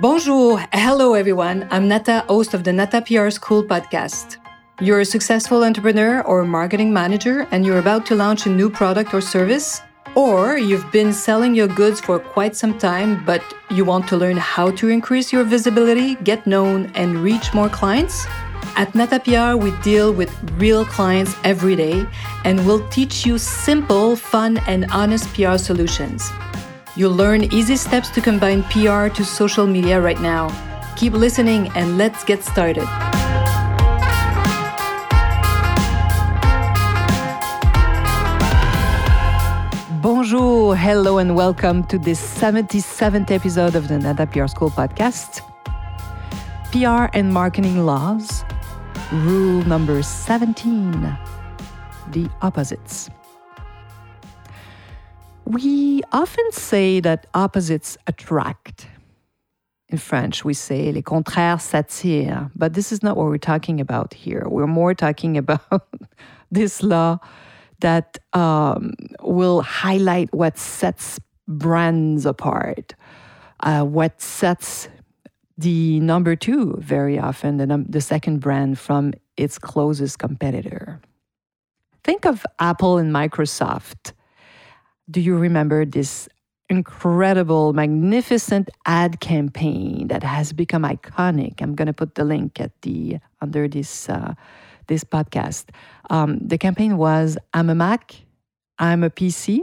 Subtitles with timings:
[0.00, 1.68] Bonjour, hello everyone.
[1.70, 4.38] I'm Nada, host of the Nada PR School podcast.
[4.80, 9.12] You're a successful entrepreneur or marketing manager and you're about to launch a new product
[9.12, 9.82] or service,
[10.14, 14.38] or you've been selling your goods for quite some time, but you want to learn
[14.38, 18.26] how to increase your visibility, get known, and reach more clients?
[18.76, 22.06] At Nada PR, we deal with real clients every day
[22.46, 26.32] and we'll teach you simple, fun, and honest PR solutions.
[26.96, 30.50] You'll learn easy steps to combine PR to social media right now.
[30.96, 32.86] Keep listening and let's get started.
[40.02, 45.42] Bonjour, hello, and welcome to this 77th episode of the Nada PR School podcast.
[46.72, 48.44] PR and marketing laws,
[49.12, 51.16] rule number 17
[52.10, 53.10] the opposites.
[55.50, 58.86] We often say that opposites attract.
[59.88, 64.14] In French, we say les contraires s'attirent, but this is not what we're talking about
[64.14, 64.44] here.
[64.46, 65.88] We're more talking about
[66.52, 67.18] this law
[67.80, 72.94] that um, will highlight what sets brands apart,
[73.64, 74.88] uh, what sets
[75.58, 81.00] the number two very often, the, num- the second brand from its closest competitor.
[82.04, 84.12] Think of Apple and Microsoft
[85.10, 86.28] do you remember this
[86.68, 91.60] incredible, magnificent ad campaign that has become iconic?
[91.60, 94.34] I'm going to put the link at the under this uh,
[94.86, 95.66] this podcast.
[96.10, 98.14] Um, the campaign was "I'm a Mac,
[98.78, 99.62] I'm a PC."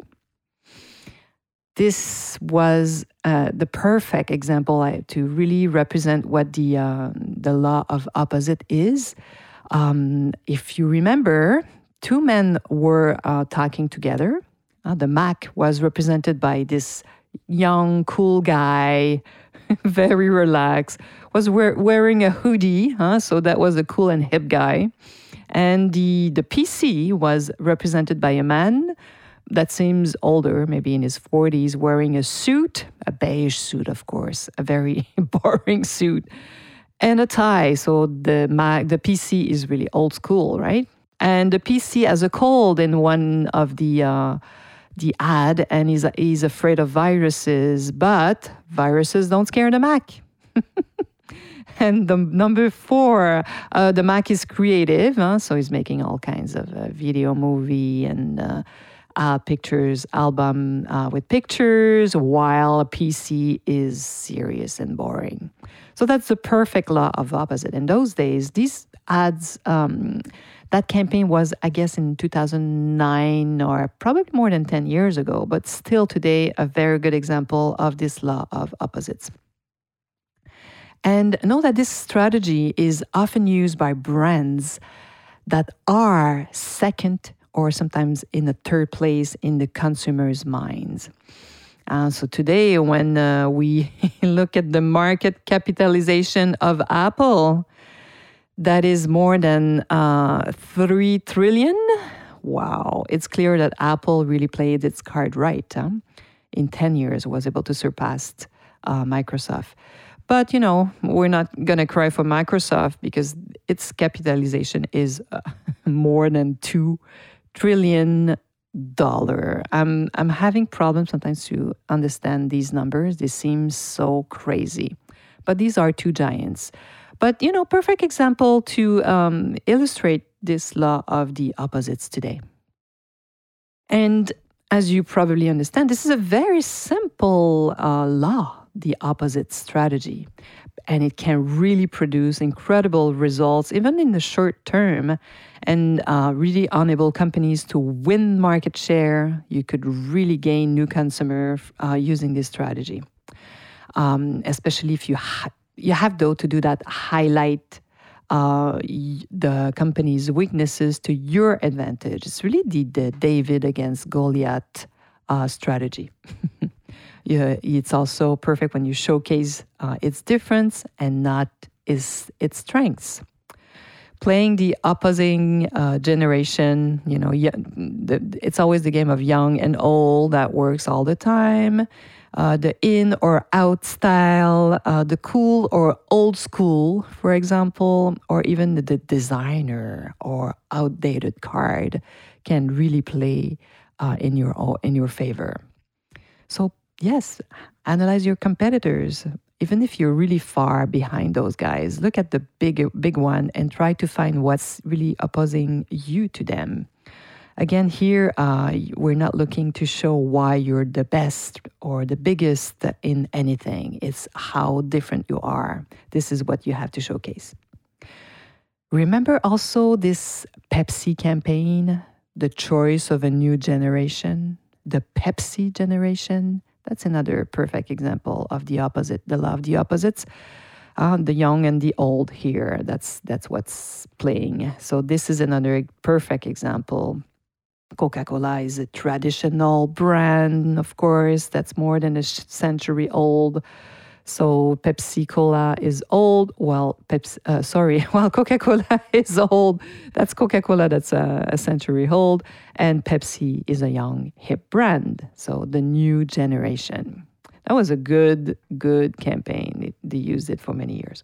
[1.76, 8.10] This was uh, the perfect example to really represent what the uh, the law of
[8.16, 9.16] opposite is.
[9.70, 11.68] Um, if you remember,
[12.02, 14.42] two men were uh, talking together
[14.88, 17.04] uh, the Mac was represented by this
[17.48, 19.22] young, cool guy,
[19.84, 21.02] very relaxed,
[21.34, 23.20] was wear, wearing a hoodie, huh?
[23.20, 24.90] so that was a cool and hip guy.
[25.50, 28.96] And the, the PC was represented by a man
[29.50, 34.50] that seems older, maybe in his 40s, wearing a suit, a beige suit, of course,
[34.58, 36.30] a very boring suit,
[37.00, 37.74] and a tie.
[37.74, 40.88] So the Mac, the PC is really old school, right?
[41.20, 44.38] And the PC has a cold in one of the uh,
[44.98, 50.22] the ad and he's, he's afraid of viruses, but viruses don't scare the Mac.
[51.80, 55.38] and the number four, uh, the Mac is creative, huh?
[55.40, 58.64] so he's making all kinds of uh, video, movie, and uh,
[59.16, 65.52] uh pictures album uh, with pictures, while a PC is serious and boring.
[65.94, 67.74] So that's the perfect law of opposite.
[67.74, 69.60] In those days, these ads.
[69.66, 70.22] Um,
[70.72, 75.68] that campaign was, I guess, in 2009 or probably more than 10 years ago, but
[75.68, 79.32] still today, a very good example of this law of opposites.
[81.04, 84.80] And know that this strategy is often used by brands
[85.46, 91.10] that are second or sometimes in the third place in the consumer's minds.
[91.90, 93.90] Uh, so today, when uh, we
[94.22, 97.66] look at the market capitalization of Apple,
[98.58, 101.78] that is more than uh, 3 trillion.
[102.42, 103.04] Wow.
[103.10, 105.66] It's clear that Apple really played its card right.
[105.74, 105.90] Huh?
[106.54, 108.34] In 10 years, was able to surpass
[108.86, 109.76] uh, Microsoft.
[110.28, 113.36] But, you know, we're not going to cry for Microsoft because
[113.68, 115.42] its capitalization is uh,
[115.86, 117.00] more than 2
[117.54, 118.38] trillion
[118.94, 119.64] dollar.
[119.72, 123.18] I'm I'm having problems sometimes to understand these numbers.
[123.18, 124.96] They seem so crazy.
[125.46, 126.72] But these are two giants.
[127.20, 132.42] But, you know, perfect example to um, illustrate this law of the opposites today.
[133.90, 134.32] And
[134.70, 140.28] as you probably understand, this is a very simple uh, law, the opposite strategy.
[140.90, 145.18] And it can really produce incredible results, even in the short term,
[145.64, 149.44] and uh, really enable companies to win market share.
[149.50, 153.04] You could really gain new consumer uh, using this strategy.
[153.96, 157.80] Um, especially if you ha- you have though to do that highlight
[158.30, 158.80] uh,
[159.32, 162.26] the company's weaknesses to your advantage.
[162.26, 164.88] It's really the, the David against Goliath
[165.30, 166.12] uh, strategy.
[167.24, 171.50] yeah, it's also perfect when you showcase uh, its difference and not
[171.86, 173.22] its its strengths.
[174.20, 180.32] Playing the opposing uh, generation, you know, it's always the game of young and old
[180.32, 181.88] that works all the time
[182.38, 188.44] uh, the in or out style, uh, the cool or old school, for example, or
[188.44, 192.02] even the, the designer or outdated card
[192.44, 193.58] can really play
[194.00, 195.60] uh, in your in your favor.
[196.48, 196.72] So
[197.02, 197.42] yes,
[197.86, 199.26] analyze your competitors
[199.60, 203.72] even if you're really far behind those guys, look at the big, big one and
[203.72, 206.88] try to find what's really opposing you to them.
[207.60, 212.86] Again, here uh, we're not looking to show why you're the best or the biggest
[213.02, 213.98] in anything.
[214.04, 215.88] It's how different you are.
[216.12, 217.56] This is what you have to showcase.
[218.92, 222.04] Remember also this Pepsi campaign,
[222.36, 226.62] the choice of a new generation, the Pepsi generation.
[226.88, 230.26] That's another perfect example of the opposite, the love, the opposites.
[231.00, 232.80] Uh, the young and the old here.
[232.82, 234.74] That's that's what's playing.
[234.80, 237.22] So this is another perfect example.
[237.98, 243.64] Coca-Cola is a traditional brand, of course, that's more than a century old.
[244.28, 246.52] So Pepsi Cola is old.
[246.58, 249.82] Well, Pepsi, uh, sorry, well, Coca Cola is old.
[250.14, 252.44] That's Coca Cola that's a, a, century old.
[252.76, 255.28] And Pepsi is a young, hip brand.
[255.36, 257.26] So the new generation.
[257.68, 259.94] That was a good, good campaign.
[260.04, 261.24] They used it for many years.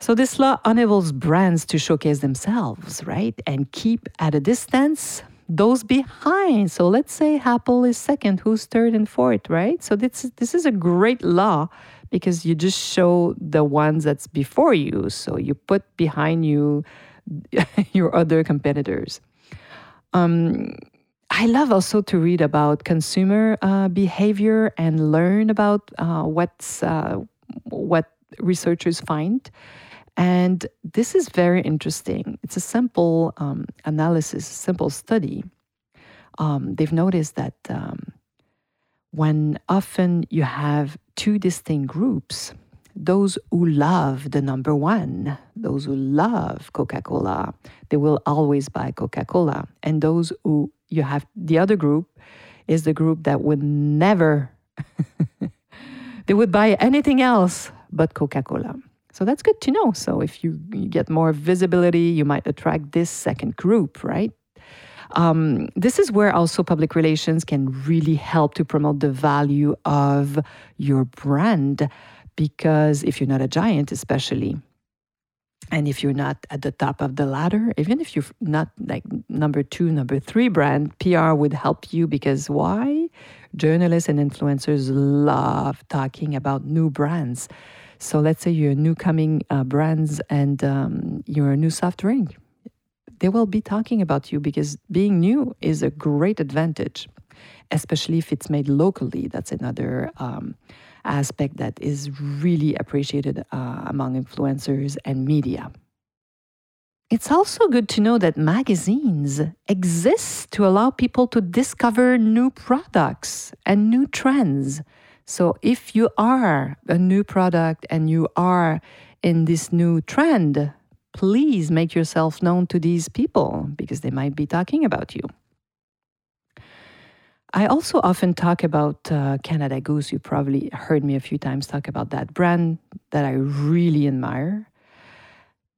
[0.00, 3.34] So this law enables brands to showcase themselves, right?
[3.46, 6.70] And keep at a distance those behind.
[6.70, 9.82] So let's say Apple is second, who's third and fourth, right?
[9.82, 11.68] So this, this is a great law
[12.10, 15.10] because you just show the ones that's before you.
[15.10, 16.84] So you put behind you
[17.92, 19.20] your other competitors.
[20.12, 20.76] Um,
[21.30, 27.18] I love also to read about consumer uh, behavior and learn about uh, what's uh,
[27.64, 29.50] what researchers find.
[30.16, 32.38] And this is very interesting.
[32.42, 35.44] It's a simple um, analysis, simple study.
[36.38, 38.12] Um, they've noticed that um,
[39.10, 42.52] when often you have two distinct groups
[42.96, 47.52] those who love the number one, those who love Coca Cola,
[47.90, 49.68] they will always buy Coca Cola.
[49.82, 52.08] And those who you have, the other group
[52.66, 54.50] is the group that would never,
[56.26, 58.74] they would buy anything else but Coca Cola.
[59.12, 59.92] So that's good to know.
[59.92, 64.32] So if you, you, get more visibility, you might attract this second group, right?
[65.12, 70.38] Um, this is where also public relations can really help to promote the value of
[70.76, 71.88] your brand.
[72.36, 74.56] Because if you're not a giant, especially,
[75.70, 79.02] and if you're not at the top of the ladder, even if you're not like
[79.28, 83.08] number two, number three brand, PR would help you because why?
[83.56, 87.48] Journalists and influencers love talking about new brands.
[87.98, 92.00] So let's say you're a new coming uh, brands and um, you're a new soft
[92.00, 92.36] drink
[93.18, 97.08] they will be talking about you because being new is a great advantage,
[97.70, 99.28] especially if it's made locally.
[99.28, 100.54] That's another um,
[101.04, 105.70] aspect that is really appreciated uh, among influencers and media.
[107.08, 113.52] It's also good to know that magazines exist to allow people to discover new products
[113.64, 114.82] and new trends.
[115.24, 118.80] So, if you are a new product and you are
[119.22, 120.72] in this new trend,
[121.16, 125.22] please make yourself known to these people because they might be talking about you.
[127.54, 130.12] I also often talk about uh, Canada Goose.
[130.12, 132.76] You probably heard me a few times talk about that brand
[133.12, 134.68] that I really admire.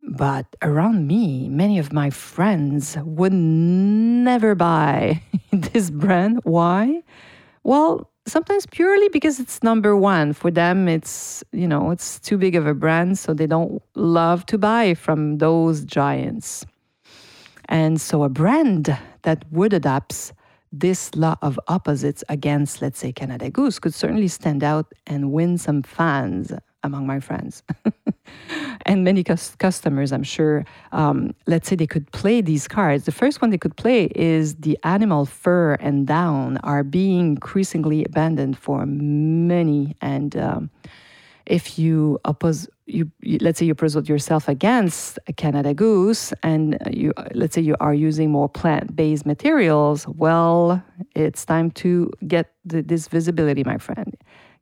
[0.03, 6.41] But around me, many of my friends would never buy this brand.
[6.43, 7.03] Why?
[7.63, 10.33] Well, sometimes purely because it's number one.
[10.33, 14.47] For them it's you know it's too big of a brand so they don't love
[14.47, 16.65] to buy from those giants.
[17.69, 20.33] And so a brand that would adapt
[20.73, 25.57] this law of opposites against let's say canada goose could certainly stand out and win
[25.57, 26.53] some fans
[26.83, 27.63] among my friends
[28.87, 30.65] and many customers, I'm sure.
[30.93, 33.05] Um, let's say they could play these cards.
[33.05, 38.05] The first one they could play is the animal fur and down are being increasingly
[38.05, 39.97] abandoned for many.
[40.01, 40.71] And um,
[41.47, 46.79] if you oppose, you, you, let's say you present yourself against a Canada Goose, and
[46.91, 50.07] you let's say you are using more plant-based materials.
[50.07, 50.83] Well,
[51.15, 54.17] it's time to get the, this visibility, my friend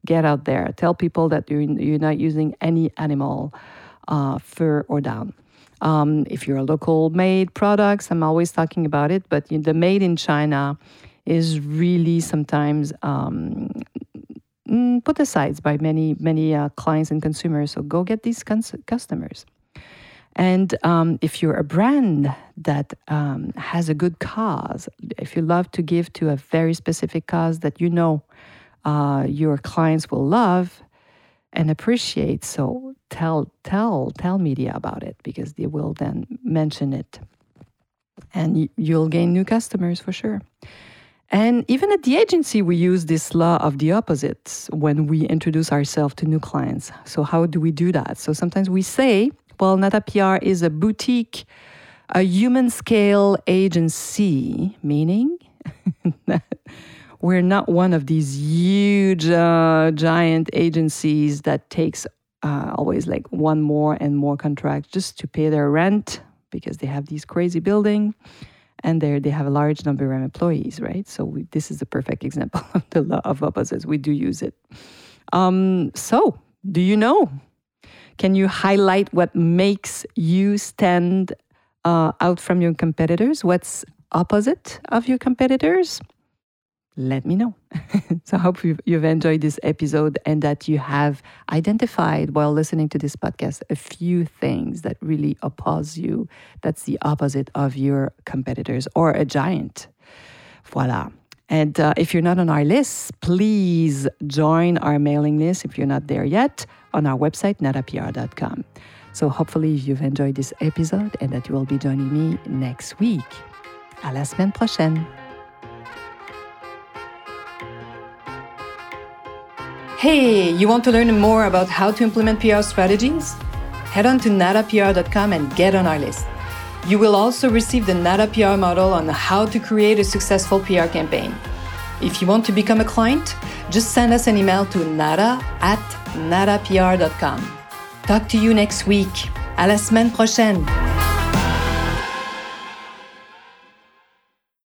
[0.04, 0.72] get out there.
[0.76, 3.54] Tell people that you're, you're not using any animal
[4.08, 5.32] uh, fur or down.
[5.80, 10.02] Um, if you're a local made products, I'm always talking about it, but the made
[10.02, 10.78] in China
[11.26, 13.70] is really sometimes um,
[14.68, 17.72] mm, put aside by many many uh, clients and consumers.
[17.72, 19.44] So go get these cons- customers.
[20.36, 24.86] And um, if you're a brand that um, has a good cause,
[25.18, 28.22] if you love to give to a very specific cause that you know
[28.86, 30.82] uh, your clients will love
[31.52, 32.44] and appreciate.
[32.44, 37.18] So tell tell tell media about it because they will then mention it,
[38.32, 40.40] and you'll gain new customers for sure.
[41.30, 45.72] And even at the agency, we use this law of the opposites when we introduce
[45.72, 46.92] ourselves to new clients.
[47.04, 48.16] So, how do we do that?
[48.16, 51.44] So, sometimes we say, well, Nada PR is a boutique,
[52.10, 55.36] a human scale agency, meaning
[57.26, 62.06] we're not one of these huge, uh, giant agencies that takes
[62.44, 66.20] uh, always like one more and more contract just to pay their rent
[66.52, 68.14] because they have these crazy building
[68.84, 71.08] and they they have a large number of employees, right?
[71.08, 73.84] So we, this is the perfect example of the law of opposites.
[73.84, 74.54] We do use it.
[75.32, 76.38] Um, so,
[76.70, 77.28] do you know?
[78.18, 81.32] Can you highlight what makes you stand
[81.84, 83.42] uh, out from your competitors?
[83.42, 86.00] What's opposite of your competitors?
[86.96, 87.54] Let me know.
[88.24, 91.22] so I hope you've, enjoyed this episode and that you have
[91.52, 96.28] identified while listening to this podcast a few things that really oppose you.
[96.62, 99.88] That's the opposite of your competitors or a giant.
[100.64, 101.10] Voila.
[101.48, 105.86] And uh, if you're not on our list, please join our mailing list if you're
[105.86, 108.64] not there yet on our website, nadapr.com.
[109.12, 113.24] So hopefully you've enjoyed this episode and that you will be joining me next week.
[114.02, 115.06] À la semaine prochaine.
[119.98, 123.32] Hey, you want to learn more about how to implement PR strategies?
[123.94, 126.26] Head on to nadapr.com and get on our list.
[126.86, 130.86] You will also receive the Nada PR model on how to create a successful PR
[130.86, 131.34] campaign.
[132.02, 133.36] If you want to become a client,
[133.70, 135.80] just send us an email to nada at
[136.28, 137.58] nadapr.com.
[138.02, 139.30] Talk to you next week.
[139.56, 140.62] À la semaine prochaine.